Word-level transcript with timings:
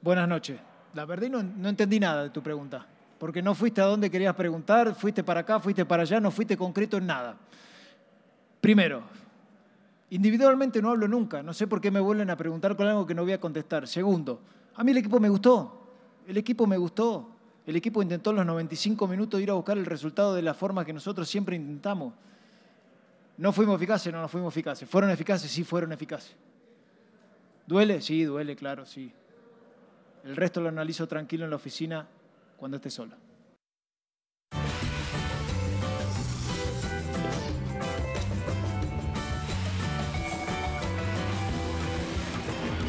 Buenas 0.00 0.28
noches. 0.28 0.58
La 0.94 1.04
verdad 1.04 1.28
no, 1.28 1.42
no 1.42 1.68
entendí 1.68 2.00
nada 2.00 2.24
de 2.24 2.30
tu 2.30 2.42
pregunta, 2.42 2.86
porque 3.18 3.42
no 3.42 3.54
fuiste 3.54 3.80
a 3.80 3.84
donde 3.84 4.10
querías 4.10 4.34
preguntar, 4.34 4.94
fuiste 4.94 5.22
para 5.22 5.40
acá, 5.40 5.60
fuiste 5.60 5.84
para 5.84 6.02
allá, 6.02 6.20
no 6.20 6.30
fuiste 6.30 6.56
concreto 6.56 6.96
en 6.96 7.06
nada. 7.06 7.36
Primero, 8.60 9.02
individualmente 10.10 10.80
no 10.80 10.90
hablo 10.90 11.06
nunca, 11.06 11.42
no 11.42 11.52
sé 11.52 11.66
por 11.66 11.80
qué 11.80 11.90
me 11.90 12.00
vuelven 12.00 12.30
a 12.30 12.36
preguntar 12.36 12.76
con 12.76 12.86
algo 12.86 13.06
que 13.06 13.14
no 13.14 13.22
voy 13.22 13.32
a 13.32 13.40
contestar. 13.40 13.86
Segundo, 13.86 14.40
a 14.74 14.84
mí 14.84 14.92
el 14.92 14.98
equipo 14.98 15.20
me 15.20 15.28
gustó, 15.28 15.92
el 16.26 16.36
equipo 16.36 16.66
me 16.66 16.76
gustó, 16.76 17.28
el 17.66 17.76
equipo 17.76 18.02
intentó 18.02 18.30
en 18.30 18.36
los 18.36 18.46
95 18.46 19.06
minutos 19.06 19.40
ir 19.40 19.50
a 19.50 19.54
buscar 19.54 19.76
el 19.76 19.84
resultado 19.84 20.34
de 20.34 20.42
la 20.42 20.54
forma 20.54 20.84
que 20.84 20.92
nosotros 20.92 21.28
siempre 21.28 21.56
intentamos. 21.56 22.14
¿No 23.36 23.52
fuimos 23.52 23.76
eficaces? 23.76 24.12
No, 24.12 24.20
no 24.20 24.28
fuimos 24.28 24.52
eficaces. 24.52 24.88
¿Fueron 24.88 25.10
eficaces? 25.10 25.50
Sí, 25.50 25.64
fueron 25.64 25.92
eficaces. 25.92 26.34
¿Duele? 27.66 28.00
Sí, 28.00 28.24
duele, 28.24 28.56
claro, 28.56 28.86
sí. 28.86 29.12
El 30.24 30.36
resto 30.36 30.60
lo 30.60 30.68
analizo 30.68 31.06
tranquilo 31.06 31.44
en 31.44 31.50
la 31.50 31.56
oficina 31.56 32.06
cuando 32.56 32.76
esté 32.76 32.90
solo. 32.90 33.16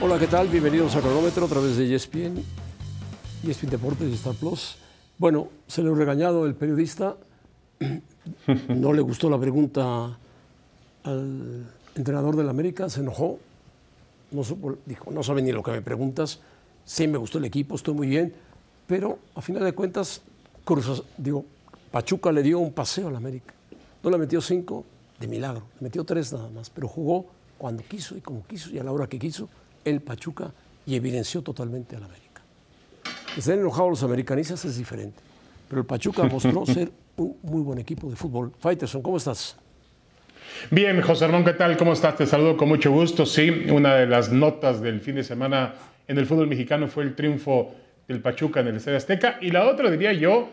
Hola, 0.01 0.17
¿qué 0.17 0.27
tal? 0.27 0.47
Bienvenidos 0.47 0.95
a 0.95 1.01
Cronómetro 1.01 1.45
a 1.45 1.49
través 1.49 1.75
de 1.77 1.93
ESPN, 1.93 2.41
ESPN 3.45 3.69
Deportes 3.69 4.09
y 4.09 4.13
Star 4.13 4.33
Plus. 4.35 4.77
Bueno, 5.17 5.49
se 5.67 5.83
le 5.83 5.91
ha 5.91 5.93
regañado 5.93 6.45
el 6.45 6.55
periodista, 6.55 7.17
no 8.69 8.93
le 8.93 9.01
gustó 9.01 9.29
la 9.29 9.37
pregunta 9.37 10.17
al 11.03 11.65
entrenador 11.95 12.37
del 12.37 12.47
América, 12.47 12.89
se 12.89 13.01
enojó, 13.01 13.39
no 14.31 14.41
supo- 14.43 14.77
dijo, 14.85 15.11
no 15.11 15.21
sabe 15.21 15.41
ni 15.41 15.51
lo 15.51 15.61
que 15.61 15.71
me 15.71 15.81
preguntas, 15.81 16.39
sí 16.89 17.07
me 17.07 17.19
gustó 17.19 17.37
el 17.37 17.45
equipo, 17.45 17.75
estoy 17.75 17.93
muy 17.93 18.07
bien, 18.07 18.33
pero 18.87 19.19
a 19.35 19.41
final 19.41 19.63
de 19.63 19.73
cuentas, 19.73 20.23
Cruz, 20.65 21.03
digo, 21.17 21.45
Pachuca 21.91 22.31
le 22.31 22.41
dio 22.41 22.57
un 22.57 22.73
paseo 22.73 23.09
al 23.09 23.15
América. 23.15 23.53
No 24.01 24.09
le 24.09 24.17
metió 24.17 24.41
cinco 24.41 24.83
de 25.19 25.27
milagro, 25.27 25.61
le 25.79 25.83
metió 25.83 26.03
tres 26.03 26.33
nada 26.33 26.49
más, 26.49 26.71
pero 26.71 26.87
jugó 26.87 27.27
cuando 27.59 27.83
quiso 27.83 28.17
y 28.17 28.21
como 28.21 28.43
quiso 28.47 28.71
y 28.71 28.79
a 28.79 28.83
la 28.83 28.91
hora 28.91 29.05
que 29.05 29.19
quiso 29.19 29.47
el 29.85 30.01
Pachuca 30.01 30.51
y 30.87 30.95
evidenció 30.95 31.43
totalmente 31.43 31.95
al 31.95 32.05
América. 32.05 32.41
Que 33.35 33.39
estén 33.39 33.59
enojados 33.59 33.91
los 33.91 34.03
americanistas 34.03 34.65
es 34.65 34.75
diferente, 34.75 35.19
pero 35.67 35.81
el 35.81 35.85
Pachuca 35.85 36.23
mostró 36.23 36.65
ser 36.65 36.91
un 37.17 37.37
muy 37.43 37.61
buen 37.61 37.77
equipo 37.77 38.09
de 38.09 38.15
fútbol. 38.15 38.51
Faitelson, 38.59 39.03
¿cómo 39.03 39.17
estás? 39.17 39.55
Bien, 40.71 40.99
José 41.01 41.27
Ramón, 41.27 41.45
¿qué 41.45 41.53
tal? 41.53 41.77
¿Cómo 41.77 41.93
estás? 41.93 42.15
Te 42.17 42.25
saludo 42.25 42.57
con 42.57 42.67
mucho 42.67 42.91
gusto. 42.91 43.27
Sí, 43.27 43.67
una 43.71 43.93
de 43.93 44.07
las 44.07 44.31
notas 44.31 44.81
del 44.81 45.01
fin 45.01 45.15
de 45.15 45.23
semana 45.23 45.75
en 46.09 46.17
el 46.17 46.25
fútbol 46.25 46.47
mexicano 46.47 46.87
fue 46.87 47.03
el 47.03 47.13
triunfo 47.13 47.75
del 48.07 48.19
Pachuca 48.19 48.61
en 48.61 48.67
el 48.67 48.77
Estadio 48.77 48.97
Azteca. 48.97 49.37
Y 49.41 49.51
la 49.51 49.67
otra, 49.67 49.91
diría 49.91 50.11
yo, 50.11 50.49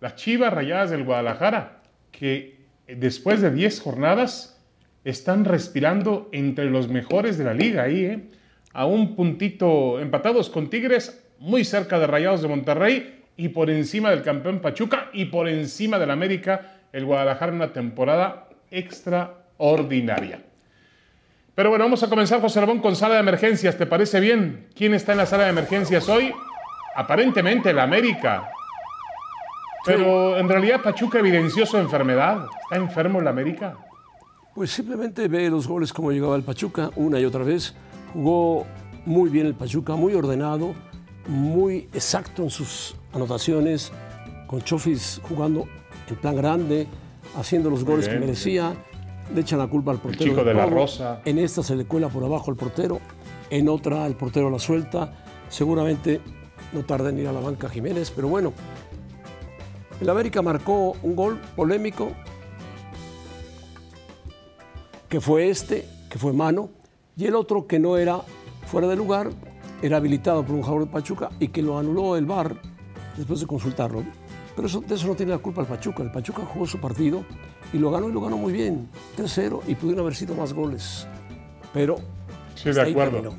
las 0.00 0.14
Chivas 0.14 0.52
Rayadas 0.52 0.90
del 0.90 1.02
Guadalajara, 1.02 1.82
que 2.12 2.60
después 2.86 3.40
de 3.40 3.50
10 3.50 3.80
jornadas 3.80 4.62
están 5.02 5.44
respirando 5.44 6.28
entre 6.30 6.70
los 6.70 6.88
mejores 6.88 7.38
de 7.38 7.44
la 7.44 7.54
liga 7.54 7.82
ahí, 7.82 8.04
¿eh? 8.04 8.20
A 8.72 8.86
un 8.86 9.16
puntito 9.16 9.98
empatados 9.98 10.48
con 10.48 10.70
Tigres, 10.70 11.20
muy 11.40 11.64
cerca 11.64 11.98
de 11.98 12.06
Rayados 12.06 12.42
de 12.42 12.48
Monterrey 12.48 13.24
y 13.36 13.48
por 13.48 13.68
encima 13.68 14.10
del 14.10 14.22
campeón 14.22 14.60
Pachuca 14.60 15.10
y 15.12 15.24
por 15.24 15.48
encima 15.48 15.98
del 15.98 16.12
América, 16.12 16.76
el 16.92 17.04
Guadalajara 17.04 17.50
en 17.50 17.56
una 17.56 17.72
temporada 17.72 18.48
extraordinaria. 18.70 20.44
Pero 21.60 21.68
bueno, 21.68 21.84
vamos 21.84 22.02
a 22.02 22.08
comenzar, 22.08 22.40
José 22.40 22.58
Ramón, 22.58 22.78
con 22.78 22.96
sala 22.96 23.16
de 23.16 23.20
emergencias. 23.20 23.76
¿Te 23.76 23.84
parece 23.84 24.18
bien? 24.18 24.68
¿Quién 24.74 24.94
está 24.94 25.12
en 25.12 25.18
la 25.18 25.26
sala 25.26 25.44
de 25.44 25.50
emergencias 25.50 26.08
hoy? 26.08 26.32
Aparentemente 26.96 27.68
el 27.68 27.78
América. 27.78 28.50
Pero 29.84 30.38
en 30.38 30.48
realidad 30.48 30.80
Pachuca 30.82 31.18
evidenció 31.18 31.66
su 31.66 31.76
enfermedad. 31.76 32.46
¿Está 32.62 32.76
enfermo 32.76 33.20
el 33.20 33.28
América? 33.28 33.76
Pues 34.54 34.70
simplemente 34.70 35.28
ve 35.28 35.50
los 35.50 35.68
goles 35.68 35.92
como 35.92 36.10
llegaba 36.10 36.34
el 36.34 36.44
Pachuca 36.44 36.92
una 36.96 37.20
y 37.20 37.26
otra 37.26 37.44
vez. 37.44 37.74
Jugó 38.14 38.66
muy 39.04 39.28
bien 39.28 39.44
el 39.44 39.54
Pachuca, 39.54 39.96
muy 39.96 40.14
ordenado, 40.14 40.74
muy 41.28 41.90
exacto 41.92 42.42
en 42.42 42.48
sus 42.48 42.96
anotaciones, 43.12 43.92
con 44.46 44.62
Chofis 44.62 45.20
jugando 45.28 45.68
en 46.08 46.16
plan 46.16 46.36
grande, 46.36 46.86
haciendo 47.38 47.68
los 47.68 47.84
goles 47.84 48.06
que 48.06 48.12
bien, 48.12 48.24
merecía. 48.24 48.72
Le 49.34 49.40
echan 49.40 49.58
la 49.58 49.68
culpa 49.68 49.92
al 49.92 49.98
portero. 49.98 50.24
chico 50.24 50.44
de 50.44 50.54
la. 50.54 50.66
Rosa. 50.66 51.22
En 51.24 51.38
esta 51.38 51.62
se 51.62 51.76
le 51.76 51.84
cuela 51.84 52.08
por 52.08 52.24
abajo 52.24 52.50
al 52.50 52.56
portero, 52.56 53.00
en 53.48 53.68
otra 53.68 54.06
el 54.06 54.16
portero 54.16 54.50
la 54.50 54.58
suelta. 54.58 55.12
Seguramente 55.48 56.20
no 56.72 56.84
tarda 56.84 57.10
en 57.10 57.18
ir 57.18 57.28
a 57.28 57.32
la 57.32 57.40
banca 57.40 57.68
Jiménez, 57.68 58.12
pero 58.14 58.28
bueno. 58.28 58.52
El 60.00 60.08
América 60.08 60.40
marcó 60.40 60.96
un 61.02 61.14
gol 61.14 61.38
polémico 61.54 62.12
que 65.08 65.20
fue 65.20 65.50
este, 65.50 65.86
que 66.08 66.18
fue 66.18 66.32
mano, 66.32 66.70
y 67.16 67.26
el 67.26 67.34
otro 67.34 67.66
que 67.66 67.78
no 67.78 67.96
era 67.96 68.20
fuera 68.66 68.86
de 68.86 68.96
lugar, 68.96 69.30
era 69.82 69.96
habilitado 69.96 70.44
por 70.44 70.54
un 70.54 70.62
jugador 70.62 70.86
de 70.86 70.92
Pachuca 70.92 71.30
y 71.40 71.48
que 71.48 71.62
lo 71.62 71.78
anuló 71.78 72.16
el 72.16 72.26
VAR 72.26 72.56
después 73.16 73.40
de 73.40 73.46
consultarlo. 73.46 74.04
Pero 74.60 74.68
eso, 74.68 74.82
de 74.86 74.94
eso 74.94 75.06
no 75.06 75.14
tiene 75.14 75.32
la 75.32 75.38
culpa 75.38 75.62
el 75.62 75.66
Pachuca. 75.66 76.02
El 76.02 76.10
Pachuca 76.10 76.42
jugó 76.44 76.66
su 76.66 76.78
partido 76.78 77.24
y 77.72 77.78
lo 77.78 77.90
ganó 77.90 78.10
y 78.10 78.12
lo 78.12 78.20
ganó 78.20 78.36
muy 78.36 78.52
bien. 78.52 78.88
3-0 79.16 79.62
y 79.66 79.74
pudieron 79.74 80.00
haber 80.02 80.14
sido 80.14 80.34
más 80.34 80.52
goles. 80.52 81.06
Pero 81.72 81.96
Sí, 82.56 82.70
de 82.70 82.82
acuerdo. 82.82 83.34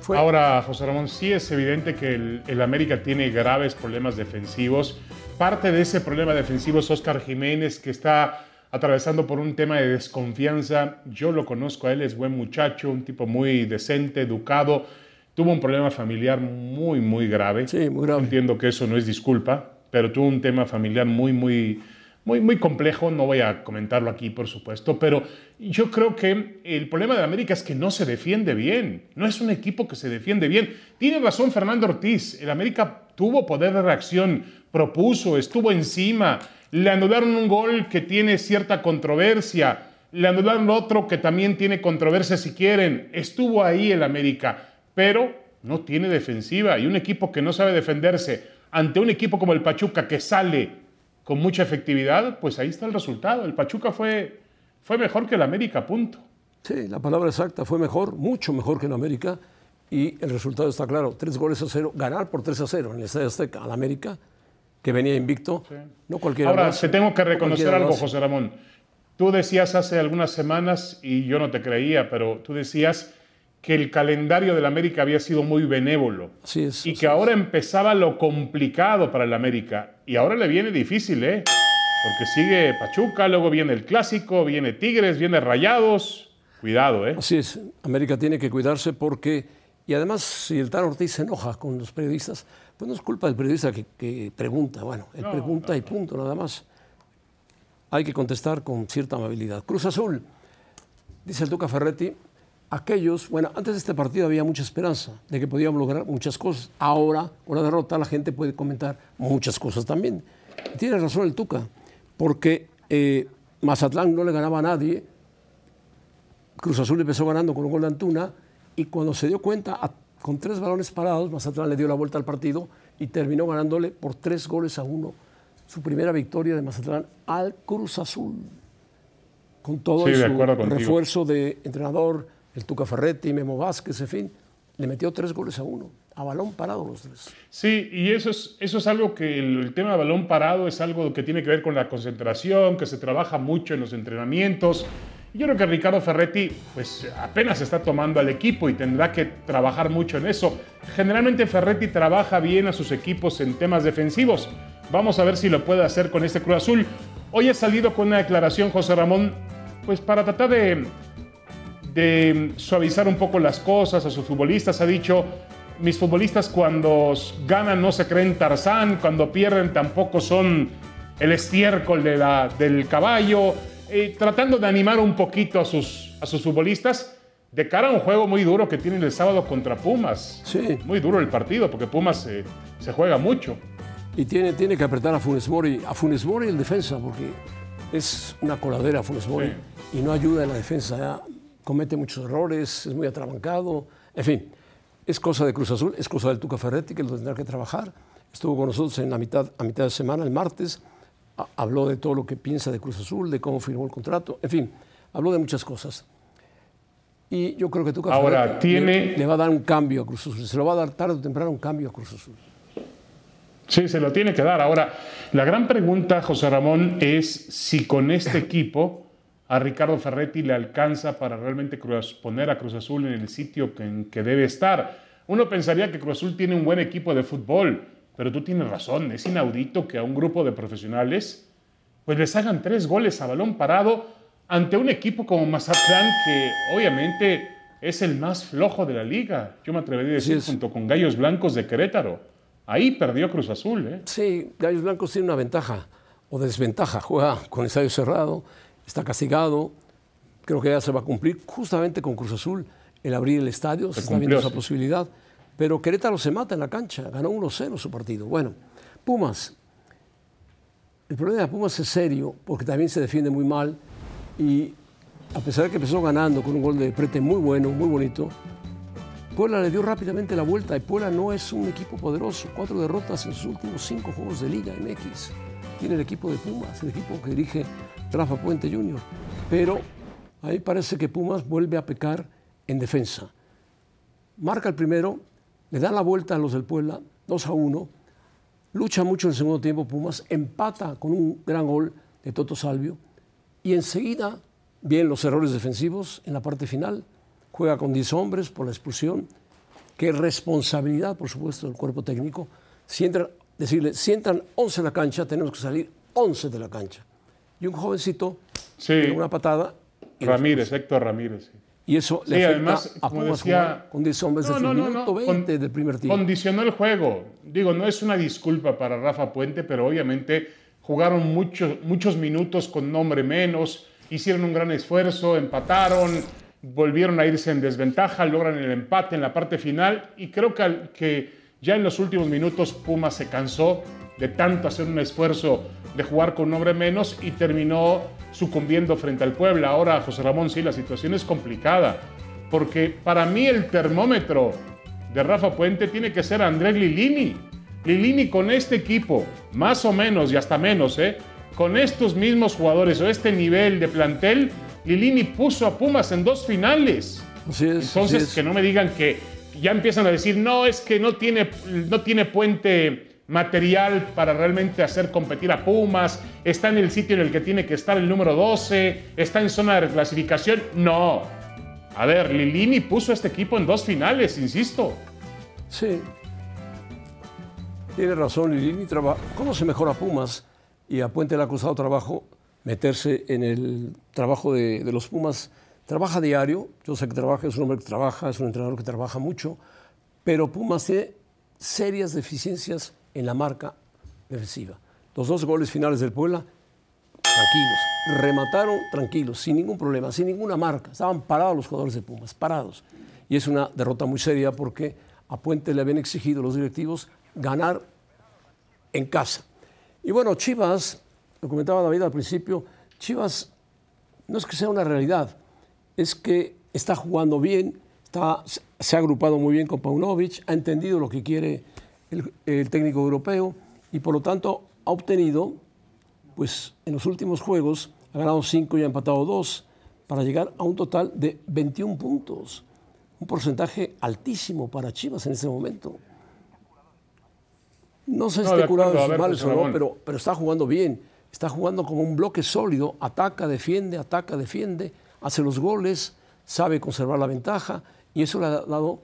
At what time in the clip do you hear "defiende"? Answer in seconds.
28.04-28.54, 30.08-30.46, 263.00-263.30, 443.46-443.98, 444.38-444.94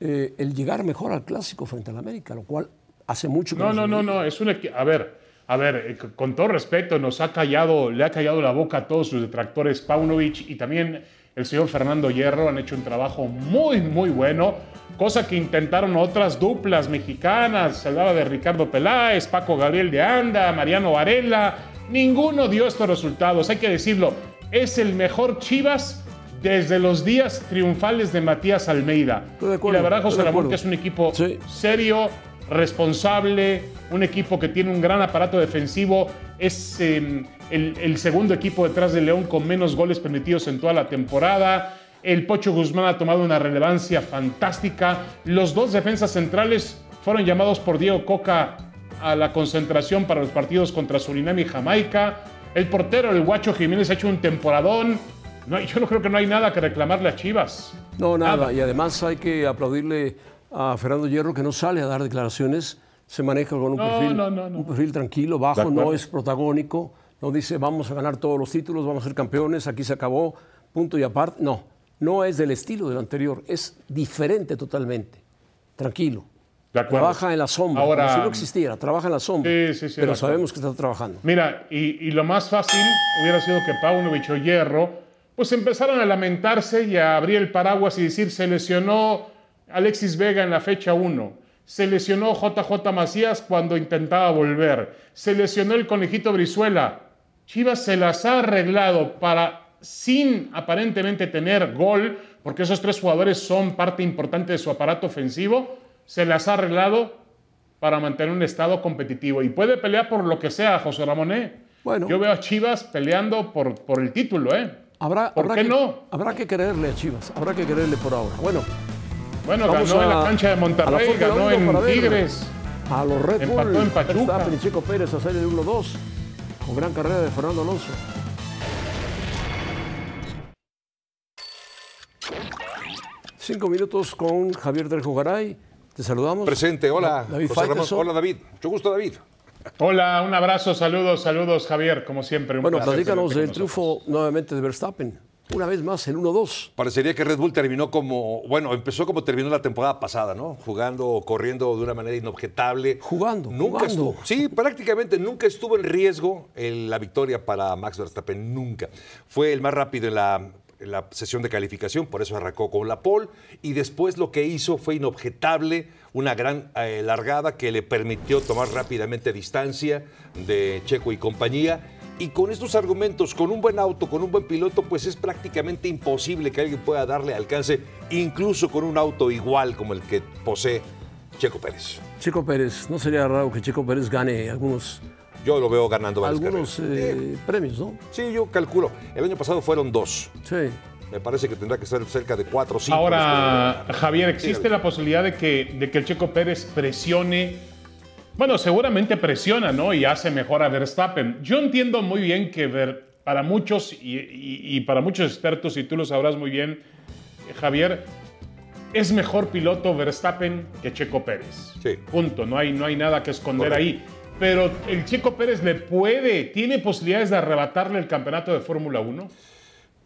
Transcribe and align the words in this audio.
eh, 0.00 0.34
el 0.38 0.54
llegar 0.54 0.82
mejor 0.84 1.12
al 1.12 1.24
clásico 1.24 1.66
frente 1.66 1.90
al 1.90 1.98
América, 1.98 2.34
lo 2.34 2.42
cual 2.42 2.70
hace 3.06 3.28
mucho 3.28 3.56
que 3.56 3.62
No, 3.62 3.72
no, 3.72 3.86
no, 3.86 4.02
no, 4.02 4.24
es 4.24 4.40
un 4.40 4.48
A 4.48 4.84
ver, 4.84 5.18
a 5.46 5.56
ver, 5.56 5.76
eh, 5.76 5.98
con 6.14 6.34
todo 6.34 6.48
respeto, 6.48 6.98
nos 6.98 7.20
ha 7.20 7.32
callado, 7.32 7.90
le 7.90 8.04
ha 8.04 8.10
callado 8.10 8.40
la 8.40 8.52
boca 8.52 8.78
a 8.78 8.88
todos 8.88 9.08
sus 9.08 9.20
detractores 9.20 9.80
Paunovic 9.80 10.48
y 10.48 10.56
también 10.56 11.04
el 11.36 11.44
señor 11.44 11.68
Fernando 11.68 12.10
Hierro 12.10 12.48
han 12.48 12.58
hecho 12.58 12.74
un 12.74 12.82
trabajo 12.82 13.26
muy, 13.26 13.80
muy 13.80 14.10
bueno, 14.10 14.54
cosa 14.96 15.26
que 15.26 15.36
intentaron 15.36 15.96
otras 15.96 16.38
duplas 16.40 16.88
mexicanas. 16.88 17.78
Se 17.78 17.88
hablaba 17.88 18.14
de 18.14 18.24
Ricardo 18.24 18.70
Peláez, 18.70 19.26
Paco 19.26 19.56
Gabriel 19.56 19.90
de 19.90 20.02
Anda, 20.02 20.52
Mariano 20.52 20.92
Varela. 20.92 21.56
Ninguno 21.90 22.48
dio 22.48 22.66
estos 22.66 22.88
resultados, 22.88 23.50
hay 23.50 23.56
que 23.56 23.68
decirlo. 23.68 24.12
Es 24.50 24.78
el 24.78 24.94
mejor 24.94 25.38
Chivas 25.38 26.02
desde 26.42 26.78
los 26.78 27.04
días 27.04 27.42
triunfales 27.48 28.12
de 28.12 28.20
Matías 28.20 28.68
Almeida. 28.68 29.24
Estoy 29.34 29.48
de 29.50 29.54
y 29.54 29.56
acuerdo, 29.56 29.78
la 29.78 29.82
verdad, 29.82 30.02
José 30.02 30.22
Ramón, 30.24 30.48
que 30.48 30.54
es 30.54 30.64
un 30.64 30.72
equipo 30.72 31.12
Sí. 31.14 31.38
serio, 31.48 32.08
responsable, 32.48 33.62
un 33.90 34.02
equipo 34.02 34.38
que 34.38 34.48
tiene 34.48 34.70
un 34.70 34.80
gran 34.80 35.00
aparato 35.02 35.38
defensivo, 35.38 36.08
es 36.38 36.80
eh, 36.80 37.22
el, 37.50 37.76
el 37.80 37.96
segundo 37.98 38.34
equipo 38.34 38.66
detrás 38.66 38.92
de 38.92 39.02
León 39.02 39.24
con 39.24 39.46
menos 39.46 39.76
goles 39.76 40.00
permitidos 40.00 40.48
en 40.48 40.58
toda 40.60 40.72
la 40.72 40.88
temporada. 40.88 41.76
El 42.02 42.26
Pocho 42.26 42.52
Guzmán 42.52 42.86
ha 42.86 42.96
tomado 42.98 43.22
una 43.22 43.38
relevancia 43.38 44.00
fantástica. 44.00 44.98
Los 45.24 45.54
dos 45.54 45.72
defensas 45.72 46.10
centrales 46.12 46.80
fueron 47.04 47.24
llamados 47.24 47.60
por 47.60 47.78
Diego 47.78 48.04
Coca 48.06 48.56
a 49.02 49.14
la 49.14 49.32
concentración 49.32 50.06
para 50.06 50.20
los 50.22 50.30
partidos 50.30 50.72
contra 50.72 50.98
Surinam 50.98 51.38
y 51.38 51.44
Jamaica. 51.44 52.20
El 52.54 52.68
portero, 52.68 53.10
el 53.10 53.22
Guacho 53.22 53.54
Jiménez, 53.54 53.90
ha 53.90 53.94
hecho 53.94 54.08
un 54.08 54.20
temporadón. 54.20 54.98
No, 55.46 55.60
yo 55.60 55.80
no 55.80 55.86
creo 55.86 56.02
que 56.02 56.08
no 56.08 56.18
hay 56.18 56.26
nada 56.26 56.52
que 56.52 56.60
reclamarle 56.60 57.08
a 57.08 57.16
Chivas. 57.16 57.72
No, 57.98 58.18
nada. 58.18 58.36
Nada. 58.36 58.52
Y 58.52 58.60
además 58.60 59.02
hay 59.02 59.16
que 59.16 59.46
aplaudirle 59.46 60.16
a 60.50 60.76
Fernando 60.76 61.06
Hierro 61.06 61.32
que 61.32 61.42
no 61.42 61.52
sale 61.52 61.80
a 61.80 61.86
dar 61.86 62.02
declaraciones, 62.02 62.78
se 63.06 63.22
maneja 63.22 63.50
con 63.50 63.62
un, 63.62 63.76
No, 63.76 63.88
perfil, 63.88 64.16
no, 64.16 64.30
no, 64.30 64.50
no. 64.50 64.58
un 64.58 64.66
perfil 64.66 64.92
tranquilo, 64.92 65.38
bajo, 65.38 65.70
no 65.70 65.92
es 65.92 66.06
protagónico, 66.06 66.92
no 67.20 67.30
dice 67.30 67.56
vamos 67.56 67.90
a 67.90 67.94
ganar 67.94 68.16
todos 68.16 68.38
los 68.38 68.50
títulos, 68.50 68.84
vamos 68.84 69.04
a 69.04 69.06
ser 69.06 69.14
campeones, 69.14 69.66
aquí 69.68 69.84
se 69.84 69.92
acabó, 69.92 70.34
punto 70.72 70.98
y 70.98 71.04
aparte. 71.04 71.40
No, 71.40 71.62
no 72.00 72.24
es 72.24 72.36
del 72.36 72.50
estilo 72.50 72.88
del 72.88 72.98
anterior, 72.98 73.44
es 73.46 73.78
diferente 73.88 74.56
totalmente, 74.56 75.22
tranquilo. 75.76 76.24
De. 76.72 76.84
Trabaja 76.84 77.32
en 77.32 77.38
la 77.38 77.48
sombra, 77.48 77.82
Ahora- 77.82 78.04
como 78.04 78.14
si 78.14 78.20
no 78.22 78.28
existiera, 78.28 78.76
trabaja 78.76 79.08
en 79.08 79.12
la 79.12 79.18
sombra, 79.20 79.50
Sí, 79.50 79.74
sí, 79.74 79.88
sí, 79.88 80.00
pero 80.00 80.14
sabemos 80.14 80.52
que 80.52 80.60
está 80.60 80.72
trabajando. 80.72 81.18
Mira, 81.24 81.66
y, 81.68 82.06
y 82.06 82.10
lo 82.12 82.22
más 82.22 82.48
fácil 82.48 82.80
hubiera 83.22 83.40
sido 83.40 83.58
que 83.66 83.72
Paunovic 83.82 84.30
o 84.30 84.36
Hierro 84.36 85.00
pues 85.34 85.50
empezaran 85.52 85.98
a 86.00 86.04
lamentarse 86.06 86.84
y 86.84 86.96
a 86.96 87.16
abrir 87.16 87.38
el 87.38 87.50
paraguas 87.50 87.98
y 87.98 88.04
decir 88.04 88.30
se 88.30 88.46
lesionó 88.46 89.26
Alexis 89.72 90.16
Vega 90.16 90.44
en 90.44 90.50
la 90.50 90.60
fecha 90.60 90.94
1, 90.94 91.32
se 91.64 91.86
lesionó 91.88 92.34
JJ 92.34 92.92
Macías 92.92 93.42
cuando 93.42 93.76
intentaba 93.76 94.30
volver, 94.30 94.94
se 95.12 95.34
lesionó 95.34 95.74
el 95.74 95.86
conejito 95.88 96.32
Brizuela. 96.32 97.00
Chivas 97.46 97.82
se 97.84 97.96
las 97.96 98.24
ha 98.26 98.40
arreglado 98.40 99.14
para, 99.14 99.62
sin 99.80 100.50
aparentemente 100.52 101.26
tener 101.26 101.72
gol, 101.74 102.18
porque 102.44 102.62
esos 102.62 102.80
tres 102.80 103.00
jugadores 103.00 103.38
son 103.38 103.74
parte 103.74 104.04
importante 104.04 104.52
de 104.52 104.58
su 104.58 104.70
aparato 104.70 105.08
ofensivo, 105.08 105.78
se 106.10 106.26
las 106.26 106.48
ha 106.48 106.54
arreglado 106.54 107.12
para 107.78 108.00
mantener 108.00 108.34
un 108.34 108.42
estado 108.42 108.82
competitivo. 108.82 109.44
Y 109.44 109.48
puede 109.48 109.76
pelear 109.76 110.08
por 110.08 110.24
lo 110.24 110.40
que 110.40 110.50
sea, 110.50 110.80
José 110.80 111.06
Ramón. 111.06 111.30
¿eh? 111.30 111.60
Bueno. 111.84 112.08
Yo 112.08 112.18
veo 112.18 112.32
a 112.32 112.40
Chivas 112.40 112.82
peleando 112.82 113.52
por, 113.52 113.76
por 113.76 114.00
el 114.00 114.12
título. 114.12 114.52
¿eh? 114.56 114.74
Habrá, 114.98 115.32
¿Por 115.32 115.44
habrá 115.44 115.54
qué 115.54 115.62
que, 115.62 115.68
no? 115.68 116.00
Habrá 116.10 116.34
que 116.34 116.48
creerle 116.48 116.88
a 116.88 116.94
Chivas, 116.96 117.32
habrá 117.36 117.54
que 117.54 117.64
creerle 117.64 117.96
por 117.96 118.12
ahora. 118.12 118.34
Bueno, 118.42 118.60
Bueno, 119.46 119.70
ganó 119.70 120.02
en 120.02 120.08
la 120.08 120.24
cancha 120.24 120.48
de 120.48 120.56
Monterrey, 120.56 121.16
ganó 121.16 121.46
1 121.46 121.52
en. 121.52 121.94
Tigres. 121.94 122.44
A 122.90 123.04
los 123.04 123.22
Red 123.22 123.46
Bull, 123.46 123.60
Empató 123.60 123.82
en 123.82 123.90
Pachuca. 123.90 124.14
Verstappen 124.14 124.54
y 124.54 124.58
Checo 124.58 124.80
Pérez 124.80 125.14
a 125.14 125.18
hacer 125.18 125.36
el 125.36 125.46
1-2 125.46 125.94
con 126.66 126.74
gran 126.74 126.92
carrera 126.92 127.20
de 127.20 127.30
Fernando 127.30 127.62
Alonso. 127.62 127.92
Cinco 133.38 133.68
minutos 133.68 134.16
con 134.16 134.52
Javier 134.52 134.88
del 134.88 135.02
Jugaray. 135.02 135.69
Te 135.94 136.02
saludamos. 136.02 136.46
Presente, 136.46 136.90
hola, 136.90 137.26
David 137.28 137.48
José 137.48 137.66
Ramón. 137.66 137.86
Hola, 137.92 138.12
David. 138.12 138.36
Mucho 138.52 138.68
gusto, 138.68 138.90
David. 138.90 139.14
Hola, 139.78 140.22
un 140.26 140.32
abrazo, 140.32 140.74
saludos, 140.74 141.22
saludos, 141.22 141.66
Javier, 141.66 142.04
como 142.04 142.22
siempre. 142.22 142.56
un 142.56 142.62
Bueno, 142.62 142.80
platícanos 142.80 143.34
del 143.34 143.50
triunfo 143.52 144.00
nuevamente 144.06 144.54
de 144.54 144.60
Verstappen. 144.60 145.18
Una 145.52 145.66
vez 145.66 145.82
más, 145.82 146.06
el 146.06 146.16
1-2. 146.16 146.70
Parecería 146.76 147.12
que 147.12 147.24
Red 147.24 147.36
Bull 147.36 147.52
terminó 147.52 147.90
como, 147.90 148.40
bueno, 148.46 148.72
empezó 148.72 149.04
como 149.04 149.24
terminó 149.24 149.50
la 149.50 149.60
temporada 149.60 149.98
pasada, 149.98 150.32
¿no? 150.32 150.56
Jugando, 150.64 151.22
corriendo 151.26 151.76
de 151.76 151.82
una 151.82 151.92
manera 151.92 152.16
inobjetable. 152.16 152.98
Jugando, 153.02 153.50
Nunca 153.50 153.80
jugando. 153.80 153.86
estuvo, 154.12 154.16
sí, 154.24 154.46
prácticamente 154.46 155.18
nunca 155.18 155.48
estuvo 155.48 155.76
en 155.76 155.82
riesgo 155.82 156.48
el- 156.54 156.88
la 156.88 156.98
victoria 156.98 157.44
para 157.44 157.74
Max 157.74 157.98
Verstappen, 157.98 158.54
nunca. 158.54 158.88
Fue 159.26 159.52
el 159.52 159.60
más 159.60 159.74
rápido 159.74 160.06
en 160.06 160.14
la, 160.14 160.50
la 160.80 161.08
sesión 161.10 161.42
de 161.42 161.48
calificación, 161.48 162.06
por 162.06 162.22
eso 162.22 162.36
arrancó 162.36 162.70
con 162.70 162.88
la 162.88 163.02
pole, 163.02 163.28
y 163.62 163.72
después 163.72 164.18
lo 164.18 164.30
que 164.32 164.44
hizo 164.44 164.78
fue 164.78 164.96
inobjetable, 164.96 165.88
una 166.12 166.34
gran 166.34 166.70
eh, 166.76 167.02
largada 167.04 167.56
que 167.56 167.70
le 167.70 167.82
permitió 167.82 168.40
tomar 168.40 168.68
rápidamente 168.68 169.32
distancia 169.32 170.04
de 170.46 170.82
Checo 170.84 171.12
y 171.12 171.16
compañía. 171.16 171.96
Y 172.18 172.28
con 172.28 172.50
estos 172.50 172.74
argumentos, 172.74 173.34
con 173.34 173.50
un 173.50 173.62
buen 173.62 173.78
auto, 173.78 174.10
con 174.10 174.22
un 174.22 174.30
buen 174.30 174.46
piloto, 174.46 174.82
pues 174.82 175.06
es 175.06 175.16
prácticamente 175.16 175.88
imposible 175.88 176.50
que 176.50 176.60
alguien 176.60 176.80
pueda 176.80 177.06
darle 177.06 177.34
alcance, 177.34 177.80
incluso 178.10 178.70
con 178.70 178.84
un 178.84 178.98
auto 178.98 179.30
igual 179.30 179.74
como 179.74 179.94
el 179.94 180.02
que 180.02 180.20
posee 180.44 180.82
Checo 181.38 181.58
Pérez. 181.58 181.98
Checo 182.18 182.44
Pérez, 182.44 182.90
no 182.90 182.98
sería 182.98 183.26
raro 183.26 183.50
que 183.50 183.62
Checo 183.62 183.86
Pérez 183.86 184.10
gane 184.10 184.50
algunos, 184.50 185.00
Yo 185.44 185.58
lo 185.58 185.68
veo 185.70 185.88
ganando 185.88 186.20
varias 186.20 186.40
algunos 186.42 186.78
eh, 186.80 187.36
premios, 187.46 187.78
¿no? 187.78 187.94
Sí, 188.10 188.32
yo 188.32 188.46
calculo. 188.46 188.90
El 189.14 189.24
año 189.24 189.36
pasado 189.36 189.62
fueron 189.62 189.90
dos. 189.90 190.30
Sí. 190.42 190.68
Me 191.10 191.18
parece 191.18 191.48
que 191.48 191.56
tendrá 191.56 191.78
que 191.78 191.86
ser 191.86 192.04
cerca 192.04 192.36
de 192.36 192.44
cuatro 192.44 192.76
o 192.76 192.80
cinco. 192.80 192.96
Ahora, 192.96 193.84
Javier, 193.90 194.28
¿existe 194.28 194.68
la 194.68 194.80
posibilidad 194.82 195.24
de 195.24 195.34
que, 195.34 195.74
de 195.78 195.90
que 195.90 195.98
el 195.98 196.04
Checo 196.04 196.30
Pérez 196.30 196.66
presione? 196.74 197.56
Bueno, 198.36 198.58
seguramente 198.58 199.16
presiona, 199.16 199.72
¿no? 199.72 199.92
Y 199.92 200.04
hace 200.04 200.30
mejor 200.30 200.62
a 200.62 200.68
Verstappen. 200.68 201.38
Yo 201.42 201.58
entiendo 201.58 202.00
muy 202.02 202.20
bien 202.20 202.50
que 202.50 202.66
ver- 202.66 203.08
para 203.24 203.42
muchos 203.42 203.92
y, 203.92 204.16
y- 204.18 204.60
y 204.76 204.80
para 204.80 205.00
muchos 205.00 205.30
expertos, 205.30 205.76
y 205.76 205.84
tú 205.84 205.96
lo 205.96 206.04
sabrás 206.04 206.36
muy 206.36 206.50
bien, 206.50 206.82
Javier, 207.60 208.04
es 208.92 209.12
mejor 209.12 209.48
piloto 209.48 209.94
Verstappen 209.96 210.66
que 210.82 210.92
Checo 210.92 211.24
Pérez. 211.24 211.72
Sí. 211.82 211.96
Punto. 212.10 212.46
No 212.46 212.56
hay, 212.56 212.72
no 212.72 212.84
hay 212.86 212.96
nada 212.96 213.22
que 213.22 213.30
esconder 213.30 213.68
Correcto. 213.70 214.00
ahí. 214.00 214.04
Pero 214.40 214.70
el 214.88 215.04
Checo 215.04 215.36
Pérez 215.36 215.62
le 215.62 215.74
puede, 215.74 216.44
tiene 216.44 216.78
posibilidades 216.78 217.28
de 217.28 217.36
arrebatarle 217.36 217.98
el 217.98 218.08
campeonato 218.08 218.54
de 218.54 218.60
Fórmula 218.60 218.98
1. 218.98 219.28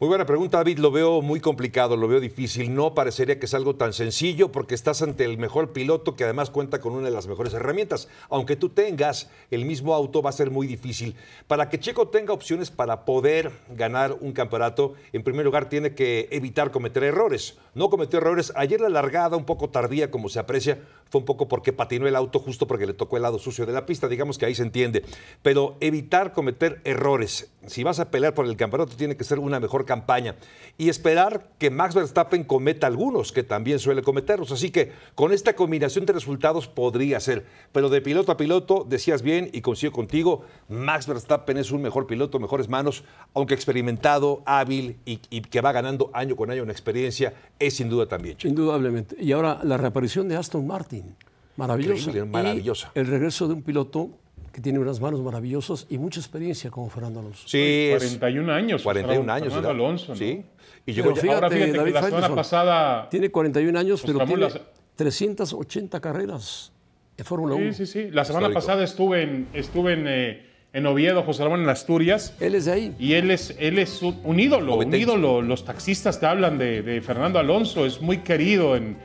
Muy 0.01 0.09
buena 0.09 0.27
pregunta, 0.27 0.57
David. 0.57 0.81
Lo 0.81 0.91
veo 0.91 1.23
muy 1.23 1.39
complicado, 1.39 1.97
lo 1.97 2.09
veo 2.09 2.19
difícil. 2.19 2.75
No 2.75 2.95
parecería 2.95 3.39
que 3.39 3.47
es 3.47 3.55
algo 3.55 3.77
tan 3.77 3.93
sencillo 3.93 4.51
porque 4.51 4.75
estás 4.75 5.03
ante 5.03 5.25
el 5.25 5.39
mejor 5.39 5.73
piloto 5.73 6.17
que 6.17 6.25
además 6.25 6.51
cuenta 6.51 6.81
con 6.81 6.95
una 6.95 7.05
de 7.05 7.13
las 7.13 7.29
mejores 7.29 7.55
herramientas. 7.55 8.09
Aunque 8.29 8.57
tú 8.57 8.71
tengas 8.71 9.31
el 9.53 9.65
mismo 9.65 9.95
auto, 9.95 10.21
va 10.21 10.31
a 10.31 10.33
ser 10.33 10.51
muy 10.51 10.67
difícil. 10.67 11.15
Para 11.47 11.69
que 11.69 11.79
Checo 11.79 12.09
tenga 12.09 12.33
opciones 12.33 12.73
para 12.73 13.05
poder 13.05 13.53
ganar 13.71 14.17
un 14.21 14.33
campeonato, 14.33 14.95
en 15.13 15.23
primer 15.23 15.45
lugar 15.45 15.69
tiene 15.69 15.95
que 15.95 16.27
evitar 16.33 16.73
cometer 16.73 17.05
errores. 17.05 17.57
No 17.75 17.89
cometió 17.89 18.19
errores. 18.19 18.53
Ayer 18.57 18.81
la 18.81 18.89
largada, 18.89 19.37
un 19.37 19.45
poco 19.45 19.71
tardía, 19.71 20.11
como 20.11 20.29
se 20.29 20.41
aprecia, 20.41 20.81
fue 21.09 21.21
un 21.21 21.25
poco 21.25 21.47
porque 21.47 21.73
patinó 21.73 22.09
el 22.09 22.17
auto 22.17 22.41
justo 22.41 22.67
porque 22.67 22.87
le 22.87 22.95
tocó 22.95 23.17
el 23.17 23.23
lado 23.23 23.39
sucio 23.39 23.65
de 23.65 23.73
la 23.73 23.87
pista. 23.87 24.09
Digamos 24.09 24.39
que 24.39 24.47
ahí 24.47 24.57
se 24.57 24.65
entiende. 24.65 25.05
Pero 25.43 25.77
evitar 25.79 26.33
cometer 26.33 26.81
errores. 26.83 27.53
Si 27.67 27.85
vas 27.85 28.01
a 28.01 28.11
pelear 28.11 28.35
por 28.35 28.47
el 28.47 28.57
campeonato, 28.57 28.97
tiene 28.97 29.17
que 29.17 29.23
ser 29.23 29.39
una 29.39 29.61
mejor 29.61 29.84
campaña. 29.85 30.37
Y 30.77 30.89
esperar 30.89 31.51
que 31.59 31.71
Max 31.71 31.95
Verstappen 31.95 32.45
cometa 32.45 32.87
algunos, 32.87 33.31
que 33.31 33.45
también 33.45 33.79
suele 33.79 34.03
cometerlos. 34.03 34.51
Así 34.51 34.71
que 34.71 34.93
con 35.15 35.33
esta 35.33 35.55
combinación 35.55 36.05
de 36.05 36.13
resultados 36.13 36.67
podría 36.67 37.21
ser. 37.21 37.47
Pero 37.73 37.89
de 37.89 38.01
piloto 38.01 38.33
a 38.33 38.37
piloto, 38.37 38.85
decías 38.89 39.23
bien 39.23 39.51
y 39.53 39.61
coincido 39.61 39.93
contigo, 39.93 40.45
Max 40.69 41.07
Verstappen 41.07 41.57
es 41.59 41.71
un 41.71 41.83
mejor 41.83 42.07
piloto, 42.07 42.41
mejores 42.41 42.69
manos, 42.69 43.05
aunque 43.35 43.55
experimentado, 43.55 44.43
hábil 44.47 44.97
y, 45.05 45.21
y 45.31 45.43
que 45.43 45.61
va 45.61 45.73
ganando 45.73 46.11
año 46.13 46.35
con 46.35 46.51
año 46.51 46.65
en 46.65 46.71
experiencia, 46.71 47.35
es 47.59 47.75
sin 47.75 47.89
duda 47.89 48.07
también. 48.07 48.37
Checo. 48.37 48.49
Indudablemente. 48.49 49.17
Y 49.21 49.33
ahora 49.33 49.61
la 49.63 49.77
reaparición 49.77 50.29
de 50.29 50.37
Aston 50.37 50.67
Martin. 50.67 51.15
Maravillosa. 51.57 52.11
Increíble, 52.11 52.25
maravillosa. 52.25 52.91
Y 52.95 52.99
el 52.99 53.07
regreso 53.07 53.47
de 53.47 53.55
un 53.55 53.63
piloto 53.63 54.11
que 54.55 54.61
tiene 54.61 54.79
unas 54.79 55.01
manos 55.01 55.21
maravillosas 55.21 55.85
y 55.91 55.99
mucha 55.99 56.21
experiencia 56.21 56.71
como 56.71 56.89
Fernando 56.89 57.19
Alonso. 57.19 57.43
Sí, 57.49 57.59
es 57.93 57.99
41 57.99 58.53
años. 58.53 58.83
41 58.85 59.33
años. 59.33 59.49
Fernando 59.53 59.69
¿verdad? 59.69 59.85
Alonso, 59.85 60.13
¿no? 60.13 60.17
Sí. 60.17 60.45
Y 60.87 60.93
Pero 60.95 61.11
llegó 61.11 61.15
ya- 61.27 61.35
Ahora 61.35 61.51
fíjate 61.51 61.73
que 61.73 61.91
la 61.91 62.03
semana 62.05 62.35
pasada- 62.37 63.09
Tiene 63.11 63.31
41 63.33 63.77
años, 63.77 64.03
pero 64.07 64.21
tiene 64.25 64.43
las- 64.43 64.61
380 64.95 66.01
carreras 66.01 66.73
en 67.17 67.25
Fórmula 67.25 67.57
1. 67.57 67.73
Sí, 67.73 67.85
sí, 67.85 67.93
sí. 68.05 68.11
La 68.13 68.25
semana 68.25 68.47
Histórico. 68.47 68.61
pasada 68.61 68.85
estuve 68.85 69.23
en, 69.23 69.49
estuve 69.55 69.95
en, 69.95 70.05
eh, 70.07 70.47
en 70.73 70.87
Oviedo, 70.87 71.25
José 71.25 71.43
Ramón, 71.43 71.63
en 71.63 71.69
Asturias. 71.69 72.37
Él 72.39 72.55
es 72.55 72.67
de 72.67 72.73
ahí. 72.73 72.95
Y 73.01 73.15
él 73.15 73.33
es, 73.33 73.57
él 73.59 73.81
es 73.81 74.03
un, 74.03 74.39
ídolo, 74.39 74.77
un 74.77 74.95
ídolo. 74.95 75.43
Los 75.43 75.65
taxistas 75.65 76.21
te 76.21 76.27
hablan 76.27 76.59
de, 76.59 76.83
de 76.83 77.01
Fernando 77.01 77.41
Alonso, 77.41 77.87
es 77.87 78.01
muy 78.01 78.19
querido 78.19 78.77
en, 78.77 78.97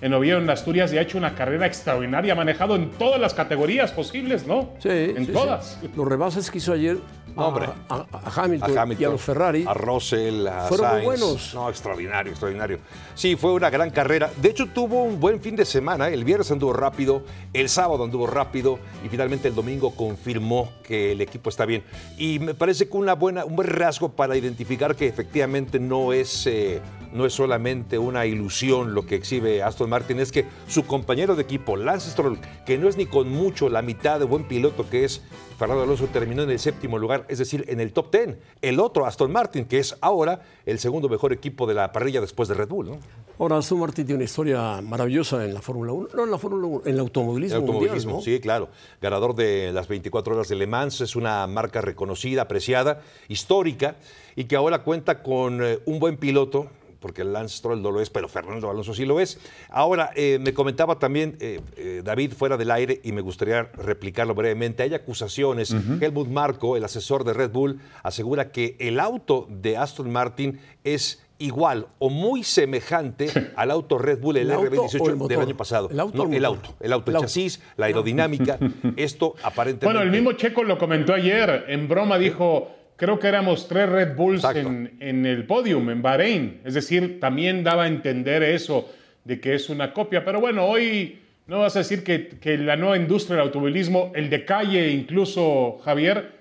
en 0.00 0.12
Oviedo, 0.14 0.38
en 0.38 0.48
Asturias, 0.50 0.92
y 0.92 0.98
ha 0.98 1.02
hecho 1.02 1.18
una 1.18 1.34
carrera 1.34 1.66
extraordinaria, 1.66 2.32
ha 2.32 2.36
manejado 2.36 2.76
en 2.76 2.90
todas 2.90 3.20
las 3.20 3.34
categorías 3.34 3.92
posibles, 3.92 4.46
¿no? 4.46 4.70
Sí, 4.80 4.88
En 4.90 5.26
sí, 5.26 5.32
todas. 5.32 5.78
sí. 5.80 5.88
Los 5.96 6.06
rebases 6.08 6.50
que 6.50 6.58
hizo 6.58 6.72
ayer 6.72 6.98
a, 7.36 7.44
Hombre. 7.46 7.66
a- 7.88 8.06
a 8.12 8.42
Hamilton, 8.44 8.78
a 8.78 8.82
Hamilton, 8.82 9.02
y 9.02 9.04
a 9.04 9.08
los 9.10 9.20
Ferrari. 9.20 9.64
a 9.66 9.74
Russell, 9.74 10.46
a 10.46 10.66
Fueron 10.68 10.92
muy 10.96 11.04
buenos. 11.04 11.52
No, 11.54 11.68
extraordinario, 11.68 12.30
extraordinario. 12.32 12.78
Sí, 13.14 13.36
fue 13.36 13.52
una 13.52 13.68
gran 13.70 13.90
carrera. 13.90 14.30
De 14.40 14.48
hecho, 14.50 14.66
tuvo 14.66 15.02
un 15.04 15.20
buen 15.20 15.40
fin 15.40 15.54
de 15.56 15.64
semana. 15.64 16.08
El 16.08 16.24
viernes 16.24 16.50
anduvo 16.50 16.72
rápido, 16.72 17.22
el 17.52 17.68
sábado 17.68 18.04
anduvo 18.04 18.26
rápido 18.26 18.78
y 19.04 19.08
finalmente 19.08 19.48
el 19.48 19.54
domingo 19.54 19.94
confirmó 19.94 20.72
que 20.82 21.12
el 21.12 21.20
equipo 21.20 21.50
está 21.50 21.66
bien. 21.66 21.82
Y 22.16 22.38
me 22.38 22.54
parece 22.54 22.88
que 22.88 22.96
una 22.96 23.14
buena, 23.14 23.44
un 23.44 23.54
buen 23.56 23.68
rasgo 23.68 24.10
para 24.12 24.36
identificar 24.36 24.96
que 24.96 25.06
efectivamente 25.06 25.78
no 25.78 26.12
es, 26.14 26.46
eh, 26.46 26.80
no 27.16 27.26
es 27.26 27.32
solamente 27.32 27.98
una 27.98 28.26
ilusión 28.26 28.94
lo 28.94 29.06
que 29.06 29.16
exhibe 29.16 29.62
Aston 29.62 29.90
Martin, 29.90 30.20
es 30.20 30.30
que 30.30 30.44
su 30.68 30.86
compañero 30.86 31.34
de 31.34 31.42
equipo, 31.42 31.76
Lance 31.76 32.10
Stroll, 32.10 32.38
que 32.64 32.78
no 32.78 32.88
es 32.88 32.96
ni 32.96 33.06
con 33.06 33.28
mucho 33.28 33.68
la 33.68 33.82
mitad 33.82 34.18
de 34.18 34.26
buen 34.26 34.44
piloto 34.44 34.88
que 34.88 35.04
es 35.04 35.22
Fernando 35.58 35.84
Alonso, 35.84 36.06
terminó 36.08 36.42
en 36.42 36.50
el 36.50 36.58
séptimo 36.58 36.98
lugar, 36.98 37.24
es 37.28 37.38
decir, 37.38 37.64
en 37.68 37.80
el 37.80 37.92
top 37.92 38.12
10. 38.12 38.36
El 38.60 38.78
otro, 38.78 39.06
Aston 39.06 39.32
Martin, 39.32 39.64
que 39.64 39.78
es 39.78 39.96
ahora 40.02 40.42
el 40.66 40.78
segundo 40.78 41.08
mejor 41.08 41.32
equipo 41.32 41.66
de 41.66 41.74
la 41.74 41.92
parrilla 41.92 42.20
después 42.20 42.48
de 42.48 42.54
Red 42.54 42.68
Bull. 42.68 42.86
¿no? 42.86 42.98
Ahora, 43.38 43.56
Aston 43.56 43.78
Martin 43.78 44.04
tiene 44.04 44.16
una 44.16 44.24
historia 44.24 44.80
maravillosa 44.82 45.44
en 45.44 45.54
la 45.54 45.62
Fórmula 45.62 45.92
1. 45.92 46.08
No 46.14 46.24
en 46.24 46.30
la 46.30 46.38
Fórmula 46.38 46.66
1, 46.66 46.82
en 46.84 46.92
el 46.92 47.00
automovilismo, 47.00 47.56
El 47.56 47.62
automovilismo, 47.62 48.12
mundial, 48.12 48.26
¿no? 48.26 48.34
sí, 48.34 48.40
claro. 48.40 48.68
Ganador 49.00 49.34
de 49.34 49.72
las 49.72 49.88
24 49.88 50.34
horas 50.34 50.48
de 50.48 50.56
Le 50.56 50.66
Mans, 50.66 51.00
es 51.00 51.16
una 51.16 51.46
marca 51.46 51.80
reconocida, 51.80 52.42
apreciada, 52.42 53.00
histórica, 53.28 53.96
y 54.36 54.44
que 54.44 54.56
ahora 54.56 54.82
cuenta 54.82 55.22
con 55.22 55.64
eh, 55.64 55.78
un 55.86 55.98
buen 55.98 56.18
piloto, 56.18 56.66
porque 57.00 57.24
Lance 57.24 57.58
Stroll 57.58 57.82
no 57.82 57.90
lo 57.90 58.00
es, 58.00 58.10
pero 58.10 58.28
Fernando 58.28 58.70
Alonso 58.70 58.94
sí 58.94 59.04
lo 59.04 59.20
es. 59.20 59.38
Ahora, 59.68 60.10
eh, 60.14 60.38
me 60.40 60.54
comentaba 60.54 60.98
también 60.98 61.36
eh, 61.40 61.60
eh, 61.76 62.02
David 62.04 62.32
fuera 62.32 62.56
del 62.56 62.70
aire, 62.70 63.00
y 63.02 63.12
me 63.12 63.20
gustaría 63.20 63.64
replicarlo 63.74 64.34
brevemente, 64.34 64.82
hay 64.82 64.94
acusaciones. 64.94 65.74
Helmut 66.00 66.28
Marko, 66.28 66.76
el 66.76 66.84
asesor 66.84 67.24
de 67.24 67.32
Red 67.32 67.50
Bull, 67.50 67.80
asegura 68.02 68.50
que 68.50 68.76
el 68.78 69.00
auto 69.00 69.46
de 69.50 69.76
Aston 69.76 70.10
Martin 70.10 70.60
es 70.84 71.22
igual 71.38 71.86
o 71.98 72.08
muy 72.08 72.42
semejante 72.42 73.28
al 73.56 73.70
auto 73.70 73.98
Red 73.98 74.20
Bull, 74.20 74.38
el, 74.38 74.46
¿El 74.46 74.52
auto 74.52 74.82
o 74.82 74.84
el 74.86 74.90
RB18 74.90 75.26
del 75.26 75.40
año 75.40 75.56
pasado. 75.56 75.90
¿El 75.90 76.00
auto 76.00 76.26
No, 76.26 76.32
el 76.32 76.44
auto, 76.44 76.74
el 76.80 76.92
auto, 76.92 77.10
el, 77.10 77.14
El 77.14 77.16
auto. 77.16 77.26
chasis, 77.26 77.60
la 77.76 77.86
aerodinámica. 77.86 78.58
Esto 78.96 79.34
aparentemente. 79.42 79.86
Bueno, 79.86 80.00
el 80.00 80.10
mismo 80.10 80.32
Checo 80.32 80.64
lo 80.64 80.78
comentó 80.78 81.12
ayer. 81.12 81.64
En 81.68 81.88
broma 81.88 82.18
dijo, 82.18 82.75
creo 82.96 83.18
que 83.18 83.28
éramos 83.28 83.68
tres 83.68 83.88
Red 83.88 84.16
Bulls 84.16 84.44
en, 84.44 84.96
en 85.00 85.26
el 85.26 85.46
podium, 85.46 85.90
en 85.90 86.02
Bahrein. 86.02 86.60
Es 86.64 86.74
decir, 86.74 87.20
también 87.20 87.62
daba 87.64 87.84
a 87.84 87.86
entender 87.86 88.42
eso, 88.42 88.88
de 89.24 89.40
que 89.40 89.54
es 89.54 89.68
una 89.68 89.92
copia. 89.92 90.24
Pero 90.24 90.40
bueno, 90.40 90.66
hoy 90.66 91.20
no 91.46 91.60
vas 91.60 91.76
a 91.76 91.80
decir 91.80 92.02
que, 92.02 92.28
que 92.28 92.58
la 92.58 92.76
nueva 92.76 92.96
industria 92.96 93.36
del 93.36 93.46
automovilismo, 93.46 94.12
el 94.14 94.30
de 94.30 94.44
calle 94.44 94.90
incluso, 94.90 95.78
Javier, 95.84 96.32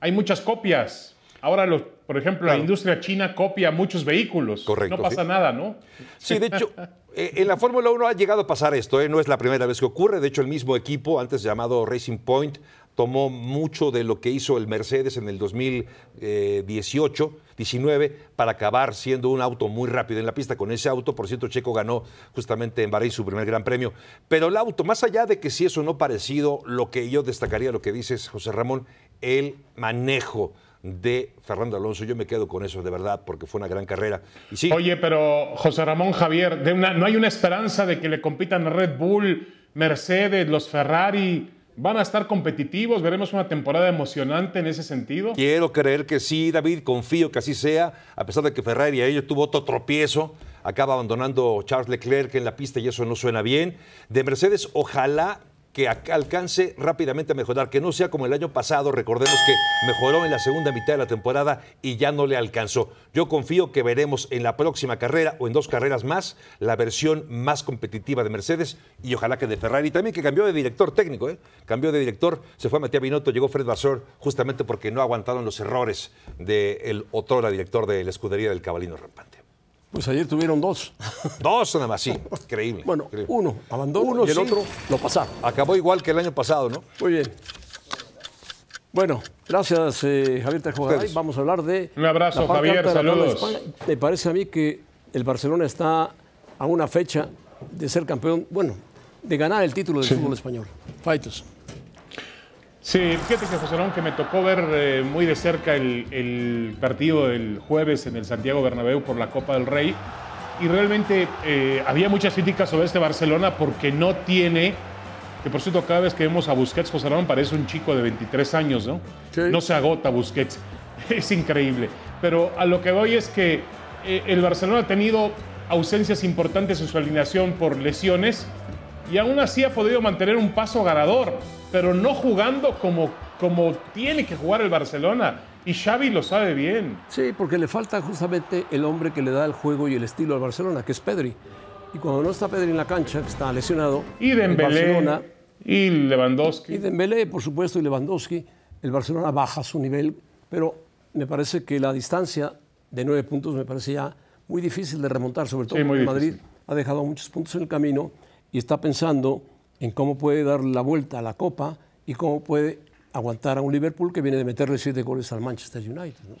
hay 0.00 0.12
muchas 0.12 0.40
copias. 0.40 1.16
Ahora, 1.42 1.66
los, 1.66 1.82
por 2.06 2.18
ejemplo, 2.18 2.46
la 2.46 2.56
industria 2.56 3.00
china 3.00 3.34
copia 3.34 3.70
muchos 3.70 4.04
vehículos. 4.04 4.64
Correcto, 4.64 4.96
No 4.96 5.02
pasa 5.02 5.22
sí. 5.22 5.28
nada, 5.28 5.52
¿no? 5.52 5.76
Sí, 6.18 6.38
de 6.38 6.46
hecho, 6.46 6.70
eh, 7.14 7.32
en 7.36 7.48
la 7.48 7.56
Fórmula 7.56 7.90
1 7.90 8.06
ha 8.06 8.12
llegado 8.12 8.42
a 8.42 8.46
pasar 8.46 8.74
esto, 8.74 9.00
¿eh? 9.00 9.08
no 9.08 9.20
es 9.20 9.28
la 9.28 9.38
primera 9.38 9.64
vez 9.66 9.78
que 9.80 9.86
ocurre. 9.86 10.20
De 10.20 10.28
hecho, 10.28 10.42
el 10.42 10.48
mismo 10.48 10.76
equipo, 10.76 11.20
antes 11.20 11.42
llamado 11.42 11.86
Racing 11.86 12.18
Point, 12.18 12.58
tomó 12.94 13.30
mucho 13.30 13.90
de 13.90 14.04
lo 14.04 14.20
que 14.20 14.30
hizo 14.30 14.58
el 14.58 14.66
Mercedes 14.66 15.16
en 15.16 15.28
el 15.28 15.38
2018, 15.38 17.38
19, 17.56 18.16
para 18.36 18.52
acabar 18.52 18.94
siendo 18.94 19.30
un 19.30 19.40
auto 19.40 19.68
muy 19.68 19.88
rápido 19.88 20.20
en 20.20 20.26
la 20.26 20.34
pista. 20.34 20.56
Con 20.56 20.72
ese 20.72 20.88
auto, 20.88 21.14
por 21.14 21.28
cierto, 21.28 21.48
Checo 21.48 21.72
ganó 21.72 22.04
justamente 22.34 22.82
en 22.82 22.90
Bahrein 22.90 23.12
su 23.12 23.24
primer 23.24 23.46
gran 23.46 23.64
premio. 23.64 23.92
Pero 24.28 24.48
el 24.48 24.56
auto, 24.56 24.84
más 24.84 25.04
allá 25.04 25.26
de 25.26 25.40
que 25.40 25.50
si 25.50 25.64
eso 25.64 25.82
no 25.82 25.98
parecido, 25.98 26.60
lo 26.66 26.90
que 26.90 27.08
yo 27.10 27.22
destacaría, 27.22 27.72
lo 27.72 27.82
que 27.82 27.92
dices, 27.92 28.28
José 28.28 28.52
Ramón, 28.52 28.86
el 29.20 29.56
manejo 29.76 30.52
de 30.82 31.34
Fernando 31.42 31.76
Alonso. 31.76 32.04
Yo 32.04 32.16
me 32.16 32.26
quedo 32.26 32.48
con 32.48 32.64
eso, 32.64 32.82
de 32.82 32.90
verdad, 32.90 33.22
porque 33.24 33.46
fue 33.46 33.58
una 33.58 33.68
gran 33.68 33.86
carrera. 33.86 34.22
Y 34.50 34.56
sí, 34.56 34.70
Oye, 34.72 34.96
pero 34.96 35.54
José 35.56 35.84
Ramón 35.84 36.12
Javier, 36.12 36.76
¿no 36.76 37.06
hay 37.06 37.16
una 37.16 37.28
esperanza 37.28 37.86
de 37.86 38.00
que 38.00 38.08
le 38.08 38.20
compitan 38.20 38.64
Red 38.64 38.98
Bull, 38.98 39.46
Mercedes, 39.74 40.48
los 40.48 40.68
Ferrari? 40.68 41.50
¿Van 41.76 41.96
a 41.96 42.02
estar 42.02 42.26
competitivos? 42.26 43.00
¿Veremos 43.00 43.32
una 43.32 43.48
temporada 43.48 43.88
emocionante 43.88 44.58
en 44.58 44.66
ese 44.66 44.82
sentido? 44.82 45.32
Quiero 45.34 45.72
creer 45.72 46.04
que 46.04 46.20
sí, 46.20 46.50
David, 46.50 46.82
confío 46.82 47.30
que 47.30 47.38
así 47.38 47.54
sea, 47.54 47.94
a 48.16 48.26
pesar 48.26 48.42
de 48.42 48.52
que 48.52 48.62
Ferrari 48.62 49.00
a 49.00 49.06
ello 49.06 49.26
tuvo 49.26 49.42
otro 49.42 49.64
tropiezo, 49.64 50.34
acaba 50.62 50.94
abandonando 50.94 51.62
Charles 51.64 51.88
Leclerc 51.88 52.34
en 52.34 52.44
la 52.44 52.56
pista 52.56 52.80
y 52.80 52.88
eso 52.88 53.04
no 53.04 53.16
suena 53.16 53.42
bien. 53.42 53.76
De 54.08 54.24
Mercedes, 54.24 54.68
ojalá 54.72 55.40
que 55.72 55.88
alcance 55.88 56.74
rápidamente 56.76 57.32
a 57.32 57.36
mejorar, 57.36 57.70
que 57.70 57.80
no 57.80 57.92
sea 57.92 58.10
como 58.10 58.26
el 58.26 58.32
año 58.32 58.52
pasado, 58.52 58.90
recordemos 58.90 59.36
que 59.46 59.54
mejoró 59.86 60.24
en 60.24 60.30
la 60.30 60.38
segunda 60.38 60.72
mitad 60.72 60.94
de 60.94 60.98
la 60.98 61.06
temporada 61.06 61.62
y 61.80 61.96
ya 61.96 62.10
no 62.10 62.26
le 62.26 62.36
alcanzó. 62.36 62.90
Yo 63.14 63.28
confío 63.28 63.70
que 63.70 63.82
veremos 63.82 64.26
en 64.30 64.42
la 64.42 64.56
próxima 64.56 64.98
carrera 64.98 65.36
o 65.38 65.46
en 65.46 65.52
dos 65.52 65.68
carreras 65.68 66.02
más 66.02 66.36
la 66.58 66.74
versión 66.76 67.24
más 67.28 67.62
competitiva 67.62 68.24
de 68.24 68.30
Mercedes 68.30 68.78
y 69.02 69.14
ojalá 69.14 69.38
que 69.38 69.46
de 69.46 69.56
Ferrari 69.56 69.90
también, 69.90 70.12
que 70.12 70.22
cambió 70.22 70.44
de 70.44 70.52
director 70.52 70.92
técnico, 70.92 71.30
¿eh? 71.30 71.38
cambió 71.66 71.92
de 71.92 72.00
director, 72.00 72.42
se 72.56 72.68
fue 72.68 72.80
Matías 72.80 73.02
Binotto, 73.02 73.30
llegó 73.30 73.48
Fred 73.48 73.64
Vasseur, 73.64 74.04
justamente 74.18 74.64
porque 74.64 74.90
no 74.90 75.02
aguantaron 75.02 75.44
los 75.44 75.60
errores 75.60 76.12
del 76.38 77.06
otrora 77.12 77.50
director 77.50 77.86
de 77.86 78.02
la 78.02 78.10
escudería 78.10 78.50
del 78.50 78.60
Cabalino 78.60 78.96
Rampante. 78.96 79.39
Pues 79.90 80.06
ayer 80.06 80.26
tuvieron 80.26 80.60
dos. 80.60 80.92
Dos 81.40 81.74
nada 81.74 81.88
más, 81.88 82.00
sí, 82.00 82.10
increíble. 82.10 82.82
Bueno, 82.86 83.04
increíble. 83.04 83.34
uno 83.34 83.56
abandonó 83.68 84.06
Uno, 84.10 84.24
y 84.24 84.28
el 84.28 84.34
sí. 84.34 84.40
otro 84.40 84.62
lo 84.88 84.98
pasaron. 84.98 85.32
Acabó 85.42 85.74
igual 85.74 86.02
que 86.02 86.12
el 86.12 86.18
año 86.20 86.32
pasado, 86.32 86.68
¿no? 86.70 86.84
Muy 87.00 87.12
bien. 87.12 87.32
Bueno, 88.92 89.22
gracias 89.48 90.02
eh, 90.04 90.40
Javier 90.42 90.62
Tejogaray. 90.62 91.12
Vamos 91.12 91.36
a 91.36 91.40
hablar 91.40 91.62
de... 91.62 91.90
Un 91.96 92.04
abrazo, 92.06 92.46
Javier, 92.46 92.84
saludos. 92.90 93.60
Me 93.86 93.96
parece 93.96 94.28
a 94.28 94.32
mí 94.32 94.46
que 94.46 94.80
el 95.12 95.24
Barcelona 95.24 95.64
está 95.66 96.10
a 96.58 96.66
una 96.66 96.86
fecha 96.88 97.28
de 97.70 97.88
ser 97.88 98.04
campeón, 98.06 98.46
bueno, 98.50 98.74
de 99.22 99.36
ganar 99.36 99.62
el 99.64 99.74
título 99.74 100.00
del 100.00 100.08
fútbol 100.08 100.32
español. 100.32 100.66
Faitos. 101.02 101.44
Sí, 102.82 103.16
fíjate 103.28 103.46
que 103.46 103.56
José 103.56 103.76
que 103.94 104.02
me 104.02 104.12
tocó 104.12 104.42
ver 104.42 104.64
eh, 104.72 105.02
muy 105.02 105.26
de 105.26 105.36
cerca 105.36 105.74
el, 105.76 106.06
el 106.10 106.76
partido 106.80 107.28
del 107.28 107.58
jueves 107.58 108.06
en 108.06 108.16
el 108.16 108.24
Santiago 108.24 108.62
Bernabéu 108.62 109.02
por 109.02 109.16
la 109.16 109.28
Copa 109.28 109.52
del 109.54 109.66
Rey 109.66 109.94
y 110.60 110.68
realmente 110.68 111.26
eh, 111.44 111.82
había 111.86 112.08
muchas 112.08 112.34
críticas 112.34 112.70
sobre 112.70 112.86
este 112.86 112.98
Barcelona 112.98 113.56
porque 113.56 113.90
no 113.90 114.14
tiene, 114.16 114.74
que 115.42 115.50
por 115.50 115.60
cierto 115.60 115.82
cada 115.86 116.00
vez 116.00 116.14
que 116.14 116.26
vemos 116.26 116.48
a 116.48 116.52
Busquets, 116.52 116.90
José 116.90 117.08
Ramón 117.08 117.26
parece 117.26 117.54
un 117.54 117.66
chico 117.66 117.94
de 117.94 118.02
23 118.02 118.54
años, 118.54 118.86
¿no? 118.86 119.00
Sí. 119.30 119.42
No 119.50 119.60
se 119.60 119.74
agota 119.74 120.10
Busquets, 120.10 120.58
es 121.10 121.32
increíble. 121.32 121.88
Pero 122.20 122.52
a 122.58 122.66
lo 122.66 122.80
que 122.82 122.92
voy 122.92 123.14
es 123.14 123.28
que 123.28 123.60
eh, 124.06 124.22
el 124.26 124.42
Barcelona 124.42 124.80
ha 124.80 124.86
tenido 124.86 125.32
ausencias 125.68 126.24
importantes 126.24 126.80
en 126.80 126.88
su 126.88 126.98
alineación 126.98 127.52
por 127.52 127.76
lesiones 127.76 128.46
y 129.10 129.18
aún 129.18 129.38
así 129.38 129.64
ha 129.64 129.74
podido 129.74 130.00
mantener 130.00 130.36
un 130.36 130.52
paso 130.52 130.84
ganador, 130.84 131.32
pero 131.72 131.94
no 131.94 132.14
jugando 132.14 132.78
como, 132.78 133.10
como 133.38 133.72
tiene 133.92 134.24
que 134.24 134.36
jugar 134.36 134.60
el 134.60 134.70
Barcelona. 134.70 135.40
Y 135.64 135.74
Xavi 135.74 136.10
lo 136.10 136.22
sabe 136.22 136.54
bien. 136.54 136.96
Sí, 137.08 137.32
porque 137.36 137.58
le 137.58 137.68
falta 137.68 138.00
justamente 138.00 138.64
el 138.70 138.84
hombre 138.84 139.12
que 139.12 139.20
le 139.20 139.30
da 139.30 139.44
el 139.44 139.52
juego 139.52 139.88
y 139.88 139.94
el 139.94 140.04
estilo 140.04 140.34
al 140.34 140.40
Barcelona, 140.40 140.82
que 140.82 140.92
es 140.92 141.00
Pedri. 141.00 141.34
Y 141.92 141.98
cuando 141.98 142.22
no 142.22 142.30
está 142.30 142.48
Pedri 142.48 142.70
en 142.70 142.76
la 142.76 142.86
cancha, 142.86 143.20
que 143.20 143.28
está 143.28 143.52
lesionado, 143.52 144.02
Y 144.20 144.30
Dembélé, 144.30 144.62
Barcelona 144.62 145.22
y 145.64 145.90
Lewandowski. 145.90 146.74
Y 146.74 146.78
Dembélé, 146.78 147.26
por 147.26 147.42
supuesto, 147.42 147.78
y 147.78 147.82
Lewandowski, 147.82 148.46
el 148.82 148.90
Barcelona 148.90 149.30
baja 149.30 149.62
su 149.62 149.78
nivel, 149.78 150.16
pero 150.48 150.74
me 151.12 151.26
parece 151.26 151.64
que 151.64 151.78
la 151.78 151.92
distancia 151.92 152.52
de 152.90 153.04
nueve 153.04 153.24
puntos 153.24 153.54
me 153.54 153.64
parece 153.64 153.92
ya 153.94 154.16
muy 154.48 154.62
difícil 154.62 155.02
de 155.02 155.08
remontar, 155.08 155.46
sobre 155.46 155.66
todo 155.66 155.78
Sí, 155.78 155.84
porque 155.84 156.04
Madrid 156.04 156.34
ha 156.66 156.74
dejado 156.74 157.04
muchos 157.04 157.28
puntos 157.28 157.54
en 157.56 157.62
el 157.62 157.68
camino 157.68 158.10
y 158.52 158.58
está 158.58 158.80
pensando 158.80 159.42
en 159.80 159.90
cómo 159.90 160.18
puede 160.18 160.44
dar 160.44 160.62
la 160.62 160.80
vuelta 160.80 161.18
a 161.18 161.22
la 161.22 161.34
Copa 161.34 161.76
y 162.06 162.14
cómo 162.14 162.42
puede 162.42 162.80
aguantar 163.12 163.58
a 163.58 163.60
un 163.60 163.72
Liverpool 163.72 164.12
que 164.12 164.20
viene 164.22 164.36
de 164.36 164.44
meterle 164.44 164.78
siete 164.78 165.02
goles 165.02 165.32
al 165.32 165.40
Manchester 165.40 165.82
United. 165.82 166.24
¿no? 166.28 166.36